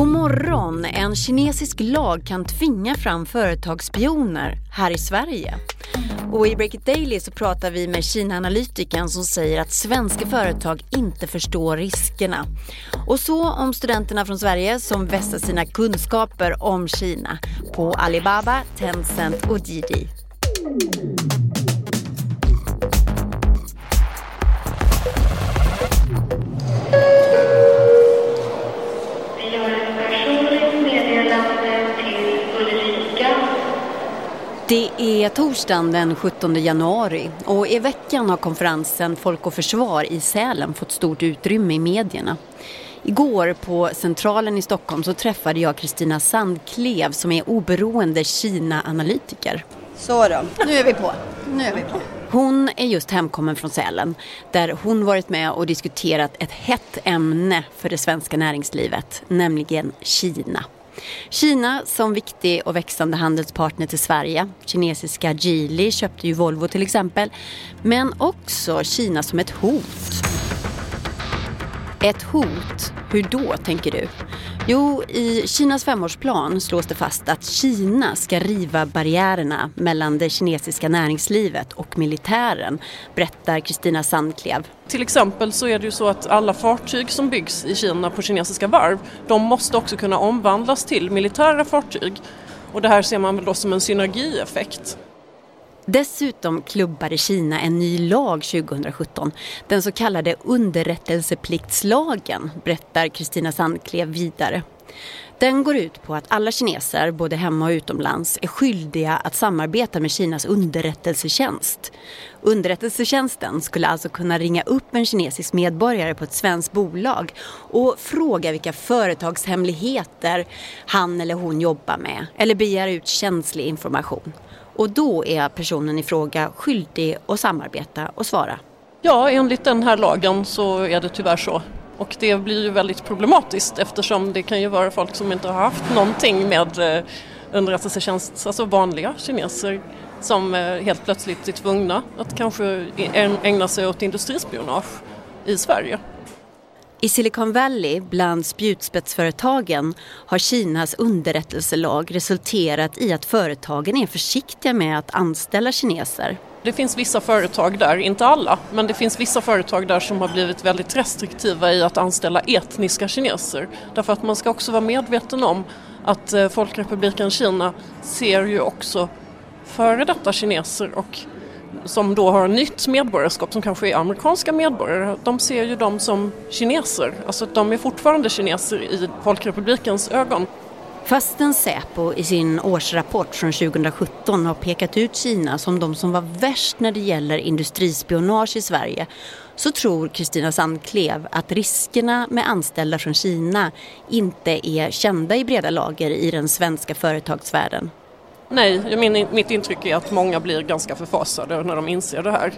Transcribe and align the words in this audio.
God 0.00 0.08
morgon! 0.08 0.84
En 0.84 1.16
kinesisk 1.16 1.80
lag 1.80 2.26
kan 2.26 2.44
tvinga 2.44 2.94
fram 2.94 3.26
företagsspioner 3.26 4.58
här 4.72 4.90
i 4.90 4.98
Sverige. 4.98 5.54
Och 6.32 6.46
i 6.46 6.56
Break 6.56 6.74
It 6.74 6.86
Daily 6.86 7.20
så 7.20 7.30
pratar 7.30 7.70
vi 7.70 7.88
med 7.88 8.04
Kina-analytikern 8.04 9.08
som 9.08 9.24
säger 9.24 9.60
att 9.60 9.72
svenska 9.72 10.26
företag 10.26 10.84
inte 10.90 11.26
förstår 11.26 11.76
riskerna. 11.76 12.46
Och 13.06 13.20
så 13.20 13.50
om 13.50 13.74
studenterna 13.74 14.24
från 14.24 14.38
Sverige 14.38 14.80
som 14.80 15.06
vässar 15.06 15.38
sina 15.38 15.66
kunskaper 15.66 16.62
om 16.62 16.88
Kina 16.88 17.38
på 17.74 17.92
Alibaba, 17.92 18.62
Tencent 18.76 19.50
och 19.50 19.60
Didi. 19.60 20.08
Det 34.70 34.90
är 34.98 35.28
torsdagen 35.28 35.92
den 35.92 36.14
17 36.14 36.56
januari 36.56 37.30
och 37.44 37.66
i 37.66 37.78
veckan 37.78 38.30
har 38.30 38.36
konferensen 38.36 39.16
Folk 39.16 39.46
och 39.46 39.54
Försvar 39.54 40.12
i 40.12 40.20
Sälen 40.20 40.74
fått 40.74 40.90
stort 40.90 41.22
utrymme 41.22 41.74
i 41.74 41.78
medierna. 41.78 42.36
Igår 43.02 43.54
på 43.60 43.90
Centralen 43.92 44.58
i 44.58 44.62
Stockholm 44.62 45.04
så 45.04 45.14
träffade 45.14 45.60
jag 45.60 45.76
Kristina 45.76 46.20
Sandklev 46.20 47.12
som 47.12 47.32
är 47.32 47.50
oberoende 47.50 48.24
Kina-analytiker. 48.24 49.64
Så 49.96 50.28
då, 50.28 50.42
nu 50.66 50.72
är 50.72 50.84
vi 50.84 50.94
på. 50.94 51.12
Nu 51.54 51.64
är 51.64 51.74
vi 51.74 51.82
på. 51.82 52.00
Hon 52.30 52.70
är 52.76 52.86
just 52.86 53.10
hemkommen 53.10 53.56
från 53.56 53.70
Sälen 53.70 54.14
där 54.50 54.76
hon 54.82 55.04
varit 55.04 55.28
med 55.28 55.52
och 55.52 55.66
diskuterat 55.66 56.32
ett 56.38 56.52
hett 56.52 56.98
ämne 57.04 57.64
för 57.76 57.88
det 57.88 57.98
svenska 57.98 58.36
näringslivet, 58.36 59.22
nämligen 59.28 59.92
Kina. 60.00 60.64
Kina 61.30 61.82
som 61.86 62.14
viktig 62.14 62.62
och 62.64 62.76
växande 62.76 63.16
handelspartner 63.16 63.86
till 63.86 63.98
Sverige. 63.98 64.48
Kinesiska 64.64 65.32
Geely 65.32 65.90
köpte 65.90 66.26
ju 66.26 66.32
Volvo 66.32 66.68
till 66.68 66.82
exempel. 66.82 67.30
Men 67.82 68.14
också 68.18 68.84
Kina 68.84 69.22
som 69.22 69.38
ett 69.38 69.50
hot. 69.50 70.29
Ett 72.04 72.22
hot? 72.22 72.92
Hur 73.10 73.22
då, 73.22 73.56
tänker 73.64 73.90
du? 73.90 74.08
Jo, 74.66 75.02
i 75.08 75.46
Kinas 75.46 75.84
femårsplan 75.84 76.60
slås 76.60 76.86
det 76.86 76.94
fast 76.94 77.28
att 77.28 77.44
Kina 77.44 78.16
ska 78.16 78.38
riva 78.38 78.86
barriärerna 78.86 79.70
mellan 79.74 80.18
det 80.18 80.30
kinesiska 80.30 80.88
näringslivet 80.88 81.72
och 81.72 81.98
militären, 81.98 82.78
berättar 83.14 83.60
Kristina 83.60 84.02
Sandklev. 84.02 84.66
Till 84.88 85.02
exempel 85.02 85.52
så 85.52 85.66
är 85.68 85.78
det 85.78 85.84
ju 85.84 85.90
så 85.90 86.08
att 86.08 86.26
alla 86.26 86.54
fartyg 86.54 87.10
som 87.10 87.28
byggs 87.28 87.64
i 87.64 87.74
Kina 87.74 88.10
på 88.10 88.22
kinesiska 88.22 88.66
varv, 88.66 88.98
de 89.26 89.42
måste 89.42 89.76
också 89.76 89.96
kunna 89.96 90.18
omvandlas 90.18 90.84
till 90.84 91.10
militära 91.10 91.64
fartyg. 91.64 92.12
Och 92.72 92.82
det 92.82 92.88
här 92.88 93.02
ser 93.02 93.18
man 93.18 93.36
väl 93.36 93.44
då 93.44 93.54
som 93.54 93.72
en 93.72 93.80
synergieffekt. 93.80 94.98
Dessutom 95.92 96.62
klubbade 96.62 97.18
Kina 97.18 97.60
en 97.60 97.78
ny 97.78 98.08
lag 98.08 98.42
2017, 98.42 99.32
den 99.68 99.82
så 99.82 99.92
kallade 99.92 100.34
underrättelsepliktslagen, 100.44 102.50
berättar 102.64 103.08
Kristina 103.08 103.52
Sandklev 103.52 104.08
vidare. 104.08 104.62
Den 105.38 105.64
går 105.64 105.76
ut 105.76 106.02
på 106.02 106.14
att 106.14 106.24
alla 106.28 106.52
kineser, 106.52 107.10
både 107.10 107.36
hemma 107.36 107.66
och 107.66 107.70
utomlands, 107.70 108.38
är 108.42 108.46
skyldiga 108.46 109.16
att 109.16 109.34
samarbeta 109.34 110.00
med 110.00 110.10
Kinas 110.10 110.44
underrättelsetjänst. 110.44 111.92
Underrättelsetjänsten 112.42 113.60
skulle 113.60 113.86
alltså 113.86 114.08
kunna 114.08 114.38
ringa 114.38 114.62
upp 114.62 114.94
en 114.94 115.06
kinesisk 115.06 115.52
medborgare 115.52 116.14
på 116.14 116.24
ett 116.24 116.34
svenskt 116.34 116.72
bolag 116.72 117.34
och 117.70 117.94
fråga 117.98 118.52
vilka 118.52 118.72
företagshemligheter 118.72 120.46
han 120.86 121.20
eller 121.20 121.34
hon 121.34 121.60
jobbar 121.60 121.96
med 121.96 122.26
eller 122.36 122.54
begära 122.54 122.90
ut 122.90 123.06
känslig 123.06 123.64
information. 123.64 124.32
Och 124.80 124.90
då 124.90 125.24
är 125.26 125.48
personen 125.48 125.98
i 125.98 126.02
fråga 126.02 126.50
skyldig 126.56 127.16
att 127.26 127.40
samarbeta 127.40 128.10
och 128.14 128.26
svara. 128.26 128.58
Ja, 129.02 129.30
enligt 129.30 129.64
den 129.64 129.82
här 129.82 129.96
lagen 129.96 130.44
så 130.44 130.78
är 130.82 131.00
det 131.00 131.08
tyvärr 131.08 131.36
så. 131.36 131.62
Och 131.98 132.16
det 132.20 132.36
blir 132.36 132.62
ju 132.62 132.70
väldigt 132.70 133.04
problematiskt 133.04 133.78
eftersom 133.78 134.32
det 134.32 134.42
kan 134.42 134.60
ju 134.60 134.68
vara 134.68 134.90
folk 134.90 135.14
som 135.14 135.32
inte 135.32 135.48
har 135.48 135.62
haft 135.62 135.94
någonting 135.94 136.48
med 136.48 136.96
eh, 136.96 137.04
underrättelsetjänst, 137.52 138.46
alltså 138.46 138.64
vanliga 138.64 139.14
kineser 139.16 139.80
som 140.20 140.54
eh, 140.54 140.60
helt 140.60 141.04
plötsligt 141.04 141.48
är 141.48 141.52
tvungna 141.52 142.02
att 142.18 142.36
kanske 142.36 142.64
e-, 142.96 143.36
ägna 143.42 143.68
sig 143.68 143.86
åt 143.86 144.02
industrispionage 144.02 145.02
i 145.44 145.58
Sverige. 145.58 145.98
I 147.02 147.08
Silicon 147.08 147.52
Valley, 147.52 148.00
bland 148.00 148.46
spjutspetsföretagen, 148.46 149.94
har 150.26 150.38
Kinas 150.38 150.94
underrättelselag 150.94 152.14
resulterat 152.14 152.98
i 152.98 153.12
att 153.12 153.24
företagen 153.24 153.96
är 153.96 154.06
försiktiga 154.06 154.72
med 154.72 154.98
att 154.98 155.14
anställa 155.14 155.72
kineser. 155.72 156.38
Det 156.62 156.72
finns 156.72 156.98
vissa 156.98 157.20
företag 157.20 157.78
där, 157.78 157.96
inte 157.96 158.26
alla, 158.26 158.58
men 158.72 158.86
det 158.86 158.94
finns 158.94 159.20
vissa 159.20 159.40
företag 159.40 159.86
där 159.86 160.00
som 160.00 160.20
har 160.20 160.28
blivit 160.28 160.64
väldigt 160.64 160.96
restriktiva 160.96 161.72
i 161.72 161.82
att 161.82 161.98
anställa 161.98 162.40
etniska 162.40 163.08
kineser. 163.08 163.68
Därför 163.94 164.12
att 164.12 164.22
man 164.22 164.36
ska 164.36 164.50
också 164.50 164.72
vara 164.72 164.80
medveten 164.80 165.44
om 165.44 165.64
att 166.04 166.32
eh, 166.32 166.48
Folkrepubliken 166.48 167.30
Kina 167.30 167.72
ser 168.02 168.44
ju 168.44 168.60
också 168.60 169.08
före 169.64 170.04
detta 170.04 170.32
kineser 170.32 170.94
och 170.94 171.18
som 171.84 172.14
då 172.14 172.30
har 172.30 172.48
nytt 172.48 172.88
medborgarskap 172.88 173.52
som 173.52 173.62
kanske 173.62 173.88
är 173.88 173.96
amerikanska 173.96 174.52
medborgare, 174.52 175.16
de 175.24 175.38
ser 175.38 175.64
ju 175.64 175.76
dem 175.76 175.98
som 175.98 176.32
kineser. 176.50 177.14
Alltså 177.26 177.46
de 177.46 177.72
är 177.72 177.76
fortfarande 177.76 178.28
kineser 178.28 178.82
i 178.82 179.08
Folkrepublikens 179.22 180.10
ögon. 180.10 180.46
Fastän 181.04 181.54
Säpo 181.54 182.12
i 182.14 182.24
sin 182.24 182.60
årsrapport 182.60 183.34
från 183.34 183.52
2017 183.52 184.46
har 184.46 184.54
pekat 184.54 184.96
ut 184.96 185.16
Kina 185.16 185.58
som 185.58 185.80
de 185.80 185.94
som 185.94 186.12
var 186.12 186.20
värst 186.20 186.80
när 186.80 186.92
det 186.92 187.00
gäller 187.00 187.38
industrispionage 187.38 188.56
i 188.56 188.62
Sverige 188.62 189.06
så 189.56 189.72
tror 189.72 190.08
Kristina 190.08 190.52
Sandklev 190.52 191.28
att 191.30 191.52
riskerna 191.52 192.26
med 192.30 192.50
anställda 192.50 192.98
från 192.98 193.14
Kina 193.14 193.72
inte 194.08 194.68
är 194.68 194.90
kända 194.90 195.36
i 195.36 195.44
breda 195.44 195.70
lager 195.70 196.10
i 196.10 196.30
den 196.30 196.48
svenska 196.48 196.94
företagsvärlden. 196.94 197.90
Nej, 198.52 198.96
min, 198.96 199.26
mitt 199.32 199.50
intryck 199.50 199.86
är 199.86 199.96
att 199.96 200.10
många 200.10 200.40
blir 200.40 200.62
ganska 200.62 200.96
förfasade 200.96 201.62
när 201.62 201.76
de 201.76 201.88
inser 201.88 202.22
det 202.22 202.30
här. 202.30 202.52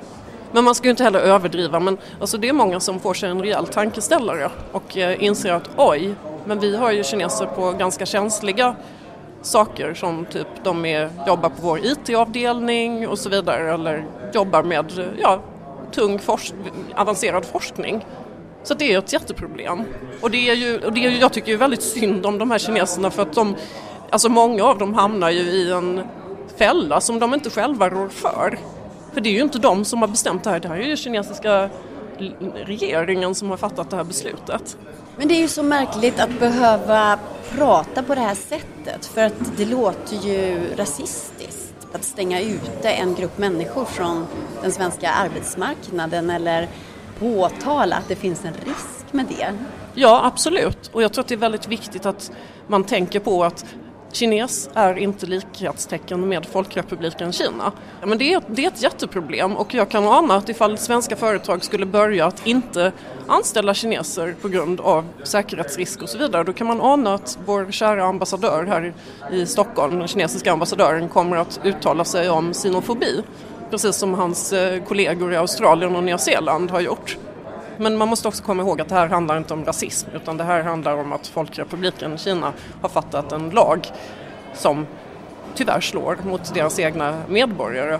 Men 0.52 0.64
man 0.64 0.74
ska 0.74 0.84
ju 0.84 0.90
inte 0.90 1.04
heller 1.04 1.20
överdriva, 1.20 1.80
men 1.80 1.98
alltså 2.20 2.38
det 2.38 2.48
är 2.48 2.52
många 2.52 2.80
som 2.80 3.00
får 3.00 3.14
sig 3.14 3.30
en 3.30 3.42
rejäl 3.42 3.66
tankeställare 3.66 4.50
och 4.72 4.96
eh, 4.96 5.24
inser 5.24 5.52
att 5.52 5.70
oj, 5.76 6.14
men 6.44 6.60
vi 6.60 6.76
har 6.76 6.92
ju 6.92 7.04
kineser 7.04 7.46
på 7.46 7.72
ganska 7.72 8.06
känsliga 8.06 8.76
saker 9.42 9.94
som 9.94 10.24
typ 10.24 10.46
de 10.64 10.84
är, 10.84 11.10
jobbar 11.26 11.48
på 11.48 11.56
vår 11.60 11.78
IT-avdelning 11.86 13.08
och 13.08 13.18
så 13.18 13.28
vidare 13.28 13.74
eller 13.74 14.04
jobbar 14.34 14.62
med 14.62 14.92
ja, 15.18 15.40
tung 15.92 16.18
forsk 16.18 16.54
avancerad 16.94 17.44
forskning. 17.44 18.04
Så 18.62 18.74
det 18.74 18.92
är 18.92 18.98
ett 18.98 19.12
jätteproblem. 19.12 19.82
Och 20.20 20.30
det 20.30 20.50
är 20.50 20.54
ju, 20.54 20.78
och 20.78 20.92
det 20.92 21.06
är, 21.06 21.10
jag 21.10 21.32
tycker 21.32 21.52
ju 21.52 21.56
väldigt 21.56 21.82
synd 21.82 22.26
om 22.26 22.38
de 22.38 22.50
här 22.50 22.58
kineserna 22.58 23.10
för 23.10 23.22
att 23.22 23.32
de 23.32 23.56
Alltså 24.12 24.28
många 24.28 24.64
av 24.64 24.78
dem 24.78 24.94
hamnar 24.94 25.30
ju 25.30 25.40
i 25.40 25.72
en 25.72 26.02
fälla 26.56 27.00
som 27.00 27.18
de 27.18 27.34
inte 27.34 27.50
själva 27.50 27.88
rår 27.88 28.08
för. 28.08 28.58
För 29.12 29.20
det 29.20 29.28
är 29.28 29.32
ju 29.32 29.42
inte 29.42 29.58
de 29.58 29.84
som 29.84 30.00
har 30.00 30.08
bestämt 30.08 30.44
det 30.44 30.50
här, 30.50 30.60
det 30.60 30.68
här 30.68 30.76
är 30.76 30.86
ju 30.86 30.96
kinesiska 30.96 31.70
regeringen 32.54 33.34
som 33.34 33.50
har 33.50 33.56
fattat 33.56 33.90
det 33.90 33.96
här 33.96 34.04
beslutet. 34.04 34.76
Men 35.16 35.28
det 35.28 35.34
är 35.34 35.40
ju 35.40 35.48
så 35.48 35.62
märkligt 35.62 36.20
att 36.20 36.38
behöva 36.38 37.18
prata 37.50 38.02
på 38.02 38.14
det 38.14 38.20
här 38.20 38.34
sättet 38.34 39.06
för 39.06 39.24
att 39.24 39.56
det 39.56 39.64
låter 39.64 40.16
ju 40.16 40.60
rasistiskt 40.76 41.74
att 41.92 42.04
stänga 42.04 42.40
ute 42.40 42.90
en 42.90 43.14
grupp 43.14 43.38
människor 43.38 43.84
från 43.84 44.26
den 44.62 44.72
svenska 44.72 45.10
arbetsmarknaden 45.10 46.30
eller 46.30 46.68
påtala 47.18 47.96
att 47.96 48.08
det 48.08 48.16
finns 48.16 48.44
en 48.44 48.54
risk 48.54 49.12
med 49.12 49.26
det. 49.26 49.52
Ja, 49.94 50.20
absolut. 50.24 50.90
Och 50.92 51.02
jag 51.02 51.12
tror 51.12 51.22
att 51.22 51.28
det 51.28 51.34
är 51.34 51.38
väldigt 51.38 51.68
viktigt 51.68 52.06
att 52.06 52.32
man 52.66 52.84
tänker 52.84 53.20
på 53.20 53.44
att 53.44 53.64
kines 54.12 54.70
är 54.74 54.98
inte 54.98 55.26
likhetstecken 55.26 56.28
med 56.28 56.46
Folkrepubliken 56.46 57.32
Kina. 57.32 57.72
Men 58.04 58.18
det 58.18 58.32
är, 58.32 58.42
det 58.46 58.64
är 58.64 58.68
ett 58.68 58.82
jätteproblem 58.82 59.56
och 59.56 59.74
jag 59.74 59.88
kan 59.88 60.08
ana 60.08 60.34
att 60.34 60.48
ifall 60.48 60.78
svenska 60.78 61.16
företag 61.16 61.64
skulle 61.64 61.86
börja 61.86 62.26
att 62.26 62.46
inte 62.46 62.92
anställa 63.26 63.74
kineser 63.74 64.34
på 64.42 64.48
grund 64.48 64.80
av 64.80 65.04
säkerhetsrisk 65.22 66.02
och 66.02 66.08
så 66.08 66.18
vidare 66.18 66.44
då 66.44 66.52
kan 66.52 66.66
man 66.66 66.80
ana 66.80 67.14
att 67.14 67.38
vår 67.46 67.70
kära 67.70 68.04
ambassadör 68.04 68.64
här 68.64 68.94
i 69.32 69.46
Stockholm, 69.46 69.98
den 69.98 70.08
kinesiska 70.08 70.52
ambassadören, 70.52 71.08
kommer 71.08 71.36
att 71.36 71.60
uttala 71.64 72.04
sig 72.04 72.30
om 72.30 72.54
sinofobi 72.54 73.22
precis 73.72 73.96
som 73.96 74.14
hans 74.14 74.52
eh, 74.52 74.84
kollegor 74.84 75.32
i 75.32 75.36
Australien 75.36 75.96
och 75.96 76.04
Nya 76.04 76.18
Zeeland 76.18 76.70
har 76.70 76.80
gjort. 76.80 77.16
Men 77.78 77.96
man 77.96 78.08
måste 78.08 78.28
också 78.28 78.42
komma 78.42 78.62
ihåg 78.62 78.80
att 78.80 78.88
det 78.88 78.94
här 78.94 79.08
handlar 79.08 79.36
inte 79.36 79.54
om 79.54 79.64
rasism 79.64 80.08
utan 80.14 80.36
det 80.36 80.44
här 80.44 80.62
handlar 80.62 80.96
om 80.96 81.12
att 81.12 81.26
Folkrepubliken 81.26 82.18
Kina 82.18 82.52
har 82.82 82.88
fattat 82.88 83.32
en 83.32 83.50
lag 83.50 83.86
som 84.54 84.86
tyvärr 85.54 85.80
slår 85.80 86.18
mot 86.24 86.54
deras 86.54 86.78
egna 86.78 87.22
medborgare. 87.28 87.98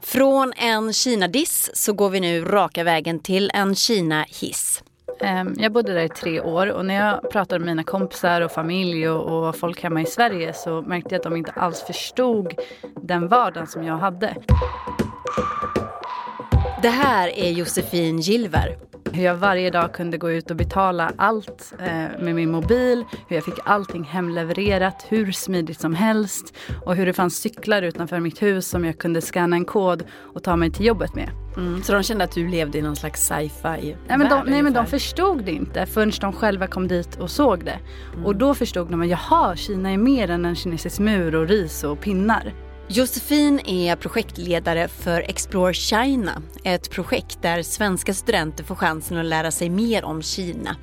Från 0.00 0.52
en 0.56 0.92
Kina-diss 0.92 1.70
så 1.74 1.92
går 1.92 2.10
vi 2.10 2.20
nu 2.20 2.44
raka 2.44 2.84
vägen 2.84 3.20
till 3.20 3.50
en 3.54 3.74
Kina-hiss. 3.74 4.82
Ehm, 5.20 5.54
jag 5.58 5.72
bodde 5.72 5.94
där 5.94 6.02
i 6.02 6.08
tre 6.08 6.40
år 6.40 6.66
och 6.66 6.86
när 6.86 6.94
jag 6.94 7.30
pratade 7.30 7.58
med 7.58 7.66
mina 7.66 7.84
kompisar 7.84 8.40
och 8.40 8.52
familj 8.52 9.08
och, 9.08 9.48
och 9.48 9.56
folk 9.56 9.82
hemma 9.82 10.00
i 10.02 10.06
Sverige 10.06 10.52
så 10.52 10.82
märkte 10.82 11.14
jag 11.14 11.18
att 11.18 11.22
de 11.22 11.36
inte 11.36 11.50
alls 11.50 11.82
förstod 11.82 12.54
den 13.02 13.28
vardagen 13.28 13.66
som 13.66 13.84
jag 13.84 13.98
hade. 13.98 14.36
Det 16.82 16.88
här 16.88 17.38
är 17.38 17.50
Josefin 17.50 18.18
Gilver. 18.18 18.78
Hur 19.12 19.24
jag 19.24 19.34
varje 19.34 19.70
dag 19.70 19.94
kunde 19.94 20.18
gå 20.18 20.30
ut 20.30 20.50
och 20.50 20.56
betala 20.56 21.12
allt 21.16 21.74
eh, 21.78 22.22
med 22.24 22.34
min 22.34 22.50
mobil. 22.50 23.04
Hur 23.28 23.36
jag 23.36 23.44
fick 23.44 23.58
allting 23.64 24.04
hemlevererat 24.04 25.06
hur 25.08 25.32
smidigt 25.32 25.80
som 25.80 25.94
helst. 25.94 26.56
Och 26.84 26.96
hur 26.96 27.06
det 27.06 27.12
fanns 27.12 27.36
cyklar 27.36 27.82
utanför 27.82 28.20
mitt 28.20 28.42
hus 28.42 28.68
som 28.68 28.84
jag 28.84 28.98
kunde 28.98 29.20
scanna 29.20 29.56
en 29.56 29.64
kod 29.64 30.04
och 30.34 30.42
ta 30.42 30.56
mig 30.56 30.70
till 30.70 30.86
jobbet 30.86 31.14
med. 31.14 31.30
Mm, 31.56 31.82
så 31.82 31.92
de 31.92 32.02
kände 32.02 32.24
att 32.24 32.32
du 32.32 32.48
levde 32.48 32.78
i 32.78 32.82
någon 32.82 32.96
slags 32.96 33.26
sci-fi 33.26 33.96
nej, 34.08 34.18
men 34.18 34.28
de, 34.28 34.44
nej 34.46 34.62
men 34.62 34.72
de 34.72 34.86
förstod 34.86 35.44
det 35.44 35.52
inte 35.52 35.86
förrän 35.86 36.12
de 36.20 36.32
själva 36.32 36.66
kom 36.66 36.88
dit 36.88 37.16
och 37.16 37.30
såg 37.30 37.64
det. 37.64 37.78
Mm. 38.12 38.26
Och 38.26 38.36
då 38.36 38.54
förstod 38.54 38.90
de 38.90 39.02
att 39.02 39.08
jaha, 39.08 39.56
Kina 39.56 39.90
är 39.90 39.98
mer 39.98 40.30
än 40.30 40.44
en 40.44 40.56
kinesisk 40.56 40.98
mur 40.98 41.34
och 41.34 41.48
ris 41.48 41.84
och 41.84 42.00
pinnar. 42.00 42.54
Josefin 42.90 43.60
är 43.66 43.96
projektledare 43.96 44.88
för 44.88 45.20
Explore 45.20 45.74
China, 45.74 46.42
ett 46.64 46.90
projekt 46.90 47.42
där 47.42 47.62
svenska 47.62 48.14
studenter 48.14 48.64
får 48.64 48.74
chansen 48.74 49.18
att 49.18 49.24
lära 49.24 49.50
sig 49.50 49.70
mer 49.70 50.04
om 50.04 50.22
Kina. 50.22 50.76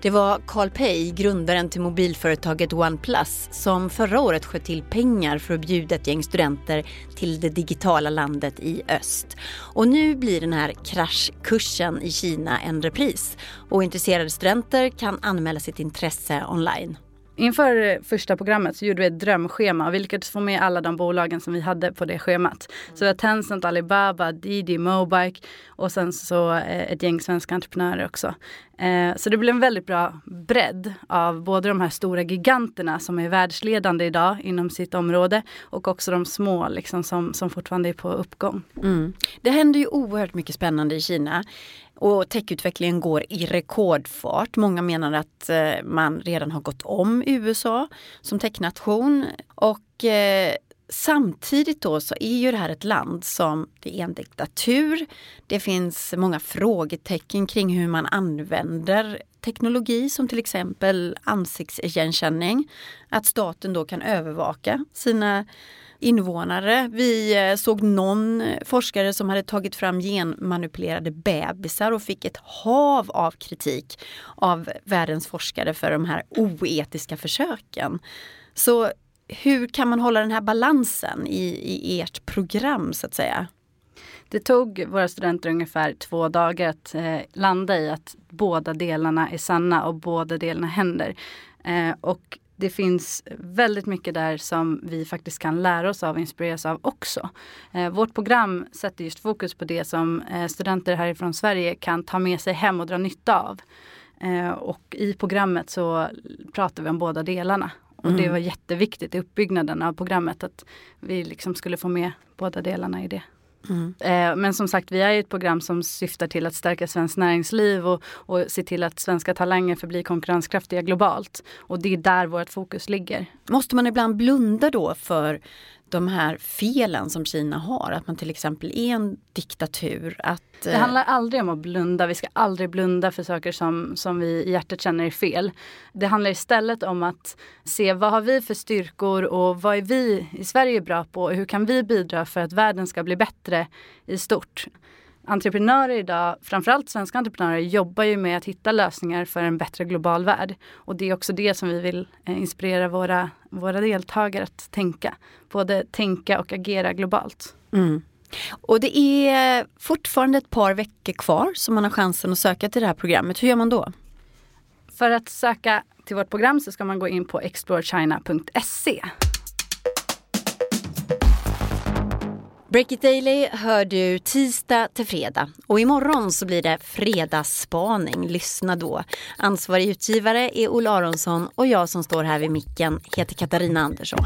Det 0.00 0.10
var 0.10 0.40
Carl 0.46 0.70
Pei, 0.70 1.10
grundaren 1.10 1.68
till 1.68 1.80
mobilföretaget 1.80 2.72
OnePlus, 2.72 3.48
som 3.50 3.90
förra 3.90 4.20
året 4.20 4.44
sköt 4.44 4.64
till 4.64 4.82
pengar 4.82 5.38
för 5.38 5.54
att 5.54 5.60
bjuda 5.60 5.94
ett 5.94 6.06
gäng 6.06 6.22
studenter 6.22 6.86
till 7.16 7.40
det 7.40 7.48
digitala 7.48 8.10
landet 8.10 8.60
i 8.60 8.82
öst. 8.88 9.36
Och 9.74 9.88
nu 9.88 10.14
blir 10.14 10.40
den 10.40 10.52
här 10.52 10.72
kraschkursen 10.84 12.02
i 12.02 12.10
Kina 12.10 12.60
en 12.60 12.82
repris 12.82 13.36
och 13.70 13.84
intresserade 13.84 14.30
studenter 14.30 14.88
kan 14.88 15.18
anmäla 15.22 15.60
sitt 15.60 15.80
intresse 15.80 16.44
online. 16.48 16.96
Inför 17.36 18.02
första 18.02 18.36
programmet 18.36 18.76
så 18.76 18.86
gjorde 18.86 19.00
vi 19.00 19.06
ett 19.06 19.20
drömschema 19.20 19.86
och 19.86 19.94
vi 19.94 19.98
lyckades 19.98 20.30
få 20.30 20.40
med 20.40 20.62
alla 20.62 20.80
de 20.80 20.96
bolagen 20.96 21.40
som 21.40 21.52
vi 21.52 21.60
hade 21.60 21.92
på 21.92 22.04
det 22.04 22.18
schemat. 22.18 22.68
Så 22.94 23.04
det 23.04 23.10
var 23.10 23.14
Tencent, 23.14 23.64
Alibaba, 23.64 24.32
Didi, 24.32 24.78
Mobike 24.78 25.40
och 25.68 25.92
sen 25.92 26.12
så 26.12 26.52
eh, 26.52 26.92
ett 26.92 27.02
gäng 27.02 27.20
svenska 27.20 27.54
entreprenörer 27.54 28.06
också. 28.06 28.34
Eh, 28.78 29.16
så 29.16 29.30
det 29.30 29.36
blev 29.36 29.54
en 29.54 29.60
väldigt 29.60 29.86
bra 29.86 30.20
bredd 30.24 30.92
av 31.06 31.42
både 31.42 31.68
de 31.68 31.80
här 31.80 31.88
stora 31.88 32.22
giganterna 32.22 32.98
som 32.98 33.18
är 33.18 33.28
världsledande 33.28 34.04
idag 34.04 34.36
inom 34.42 34.70
sitt 34.70 34.94
område 34.94 35.42
och 35.62 35.88
också 35.88 36.10
de 36.10 36.24
små 36.24 36.68
liksom, 36.68 37.02
som, 37.02 37.34
som 37.34 37.50
fortfarande 37.50 37.88
är 37.88 37.92
på 37.92 38.08
uppgång. 38.08 38.62
Mm. 38.76 39.12
Det 39.40 39.50
händer 39.50 39.80
ju 39.80 39.86
oerhört 39.86 40.34
mycket 40.34 40.54
spännande 40.54 40.94
i 40.94 41.00
Kina. 41.00 41.44
Och 42.02 42.28
techutvecklingen 42.28 43.00
går 43.00 43.24
i 43.28 43.46
rekordfart. 43.46 44.56
Många 44.56 44.82
menar 44.82 45.12
att 45.12 45.48
eh, 45.48 45.72
man 45.84 46.20
redan 46.20 46.50
har 46.50 46.60
gått 46.60 46.82
om 46.82 47.22
USA 47.26 47.88
som 48.20 48.38
technation. 48.38 49.26
Och 49.54 50.04
eh, 50.04 50.54
samtidigt 50.88 51.80
då 51.80 52.00
så 52.00 52.14
är 52.20 52.36
ju 52.36 52.50
det 52.50 52.56
här 52.56 52.68
ett 52.68 52.84
land 52.84 53.24
som 53.24 53.68
det 53.80 54.00
är 54.00 54.04
en 54.04 54.14
diktatur. 54.14 55.06
Det 55.46 55.60
finns 55.60 56.14
många 56.16 56.40
frågetecken 56.40 57.46
kring 57.46 57.78
hur 57.78 57.88
man 57.88 58.06
använder 58.06 59.22
teknologi 59.40 60.10
som 60.10 60.28
till 60.28 60.38
exempel 60.38 61.16
ansiktsigenkänning. 61.24 62.70
Att 63.08 63.26
staten 63.26 63.72
då 63.72 63.84
kan 63.84 64.02
övervaka 64.02 64.84
sina 64.92 65.44
invånare. 66.02 66.88
Vi 66.92 67.36
eh, 67.50 67.56
såg 67.56 67.82
någon 67.82 68.40
eh, 68.40 68.58
forskare 68.64 69.12
som 69.12 69.28
hade 69.28 69.42
tagit 69.42 69.76
fram 69.76 70.00
genmanipulerade 70.00 71.10
bebisar 71.10 71.92
och 71.92 72.02
fick 72.02 72.24
ett 72.24 72.36
hav 72.36 73.10
av 73.10 73.30
kritik 73.30 73.98
av 74.36 74.70
världens 74.84 75.26
forskare 75.26 75.74
för 75.74 75.90
de 75.90 76.04
här 76.04 76.22
oetiska 76.30 77.16
försöken. 77.16 77.98
Så 78.54 78.90
hur 79.28 79.66
kan 79.66 79.88
man 79.88 80.00
hålla 80.00 80.20
den 80.20 80.30
här 80.30 80.40
balansen 80.40 81.26
i, 81.26 81.44
i 81.62 82.00
ert 82.00 82.26
program 82.26 82.92
så 82.92 83.06
att 83.06 83.14
säga? 83.14 83.46
Det 84.28 84.40
tog 84.40 84.84
våra 84.88 85.08
studenter 85.08 85.50
ungefär 85.50 85.94
två 85.94 86.28
dagar 86.28 86.68
att 86.68 86.94
eh, 86.94 87.18
landa 87.32 87.78
i 87.78 87.90
att 87.90 88.16
båda 88.30 88.74
delarna 88.74 89.30
är 89.30 89.38
sanna 89.38 89.84
och 89.84 89.94
båda 89.94 90.38
delarna 90.38 90.66
händer. 90.66 91.14
Eh, 91.64 91.94
och 92.00 92.38
det 92.56 92.70
finns 92.70 93.22
väldigt 93.38 93.86
mycket 93.86 94.14
där 94.14 94.36
som 94.36 94.80
vi 94.82 95.04
faktiskt 95.04 95.38
kan 95.38 95.62
lära 95.62 95.90
oss 95.90 96.02
av 96.02 96.14
och 96.14 96.20
inspireras 96.20 96.66
av 96.66 96.78
också. 96.82 97.28
Eh, 97.72 97.90
vårt 97.90 98.14
program 98.14 98.66
sätter 98.72 99.04
just 99.04 99.20
fokus 99.20 99.54
på 99.54 99.64
det 99.64 99.84
som 99.84 100.22
eh, 100.22 100.46
studenter 100.46 100.94
härifrån 100.94 101.34
Sverige 101.34 101.74
kan 101.74 102.04
ta 102.04 102.18
med 102.18 102.40
sig 102.40 102.52
hem 102.52 102.80
och 102.80 102.86
dra 102.86 102.98
nytta 102.98 103.40
av. 103.40 103.60
Eh, 104.20 104.50
och 104.50 104.80
i 104.90 105.14
programmet 105.14 105.70
så 105.70 106.08
pratar 106.52 106.82
vi 106.82 106.88
om 106.88 106.98
båda 106.98 107.22
delarna. 107.22 107.70
Och 107.96 108.10
mm. 108.10 108.22
det 108.22 108.28
var 108.28 108.38
jätteviktigt 108.38 109.14
i 109.14 109.18
uppbyggnaden 109.18 109.82
av 109.82 109.92
programmet 109.92 110.44
att 110.44 110.64
vi 111.00 111.24
liksom 111.24 111.54
skulle 111.54 111.76
få 111.76 111.88
med 111.88 112.12
båda 112.36 112.62
delarna 112.62 113.04
i 113.04 113.08
det. 113.08 113.22
Mm. 113.68 113.94
Eh, 114.00 114.36
men 114.36 114.54
som 114.54 114.68
sagt, 114.68 114.92
vi 114.92 115.00
är 115.00 115.20
ett 115.20 115.28
program 115.28 115.60
som 115.60 115.82
syftar 115.82 116.26
till 116.26 116.46
att 116.46 116.54
stärka 116.54 116.86
svenskt 116.86 117.16
näringsliv 117.16 117.86
och, 117.86 118.02
och 118.06 118.44
se 118.48 118.62
till 118.62 118.82
att 118.82 119.00
svenska 119.00 119.34
talanger 119.34 119.76
förblir 119.76 120.02
konkurrenskraftiga 120.02 120.82
globalt. 120.82 121.42
Och 121.56 121.82
det 121.82 121.92
är 121.92 121.96
där 121.96 122.26
vårt 122.26 122.50
fokus 122.50 122.88
ligger. 122.88 123.26
Måste 123.50 123.76
man 123.76 123.86
ibland 123.86 124.16
blunda 124.16 124.70
då 124.70 124.94
för 124.94 125.40
de 125.92 126.08
här 126.08 126.36
felen 126.36 127.10
som 127.10 127.24
Kina 127.24 127.58
har. 127.58 127.92
Att 127.92 128.06
man 128.06 128.16
till 128.16 128.30
exempel 128.30 128.72
är 128.74 128.94
en 128.94 129.16
diktatur. 129.32 130.16
Att, 130.18 130.42
det 130.62 130.76
handlar 130.76 131.04
aldrig 131.04 131.42
om 131.42 131.48
att 131.48 131.58
blunda. 131.58 132.06
Vi 132.06 132.14
ska 132.14 132.26
aldrig 132.32 132.70
blunda 132.70 133.10
för 133.10 133.22
saker 133.22 133.52
som, 133.52 133.96
som 133.96 134.20
vi 134.20 134.26
i 134.26 134.50
hjärtat 134.50 134.80
känner 134.80 135.04
är 135.04 135.10
fel. 135.10 135.50
Det 135.92 136.06
handlar 136.06 136.30
istället 136.30 136.82
om 136.82 137.02
att 137.02 137.36
se 137.64 137.92
vad 137.92 138.10
har 138.10 138.20
vi 138.20 138.40
för 138.40 138.54
styrkor 138.54 139.22
och 139.22 139.62
vad 139.62 139.76
är 139.76 139.82
vi 139.82 140.28
i 140.32 140.44
Sverige 140.44 140.80
bra 140.80 141.04
på 141.04 141.22
och 141.22 141.34
hur 141.34 141.44
kan 141.44 141.66
vi 141.66 141.82
bidra 141.82 142.24
för 142.24 142.40
att 142.40 142.52
världen 142.52 142.86
ska 142.86 143.02
bli 143.02 143.16
bättre 143.16 143.66
i 144.06 144.18
stort 144.18 144.66
entreprenörer 145.24 145.98
idag, 145.98 146.36
framförallt 146.42 146.88
svenska 146.88 147.18
entreprenörer, 147.18 147.58
jobbar 147.58 148.04
ju 148.04 148.16
med 148.16 148.38
att 148.38 148.44
hitta 148.44 148.72
lösningar 148.72 149.24
för 149.24 149.42
en 149.42 149.58
bättre 149.58 149.84
global 149.84 150.24
värld. 150.24 150.54
Och 150.72 150.96
det 150.96 151.08
är 151.08 151.14
också 151.14 151.32
det 151.32 151.54
som 151.54 151.68
vi 151.68 151.80
vill 151.80 152.08
eh, 152.24 152.38
inspirera 152.38 152.88
våra, 152.88 153.30
våra 153.50 153.80
deltagare 153.80 154.44
att 154.44 154.70
tänka. 154.70 155.14
Både 155.50 155.84
tänka 155.90 156.40
och 156.40 156.52
agera 156.52 156.92
globalt. 156.92 157.54
Mm. 157.72 158.02
Och 158.50 158.80
det 158.80 158.98
är 158.98 159.66
fortfarande 159.78 160.38
ett 160.38 160.50
par 160.50 160.74
veckor 160.74 161.12
kvar 161.12 161.52
som 161.54 161.74
man 161.74 161.84
har 161.84 161.90
chansen 161.90 162.32
att 162.32 162.38
söka 162.38 162.68
till 162.68 162.80
det 162.80 162.86
här 162.86 162.94
programmet. 162.94 163.42
Hur 163.42 163.48
gör 163.48 163.56
man 163.56 163.68
då? 163.68 163.92
För 164.98 165.10
att 165.10 165.28
söka 165.28 165.82
till 166.04 166.16
vårt 166.16 166.30
program 166.30 166.60
så 166.60 166.72
ska 166.72 166.84
man 166.84 166.98
gå 166.98 167.08
in 167.08 167.24
på 167.24 167.40
explorechina.se. 167.40 169.02
Break 172.72 172.92
It 172.92 173.02
Daily 173.02 173.48
hör 173.52 173.84
du 173.84 174.18
tisdag 174.18 174.88
till 174.94 175.06
fredag 175.06 175.48
och 175.66 175.80
imorgon 175.80 176.32
så 176.32 176.46
blir 176.46 176.62
det 176.62 176.78
fredagsspaning. 176.82 178.28
Lyssna 178.28 178.76
då. 178.76 179.02
Ansvarig 179.36 179.88
utgivare 179.88 180.58
är 180.58 180.68
Ola 180.68 180.90
Aronsson 180.90 181.48
och 181.54 181.66
jag 181.66 181.88
som 181.88 182.04
står 182.04 182.24
här 182.24 182.38
vid 182.38 182.50
micken 182.50 183.00
heter 183.16 183.34
Katarina 183.34 183.80
Andersson. 183.80 184.18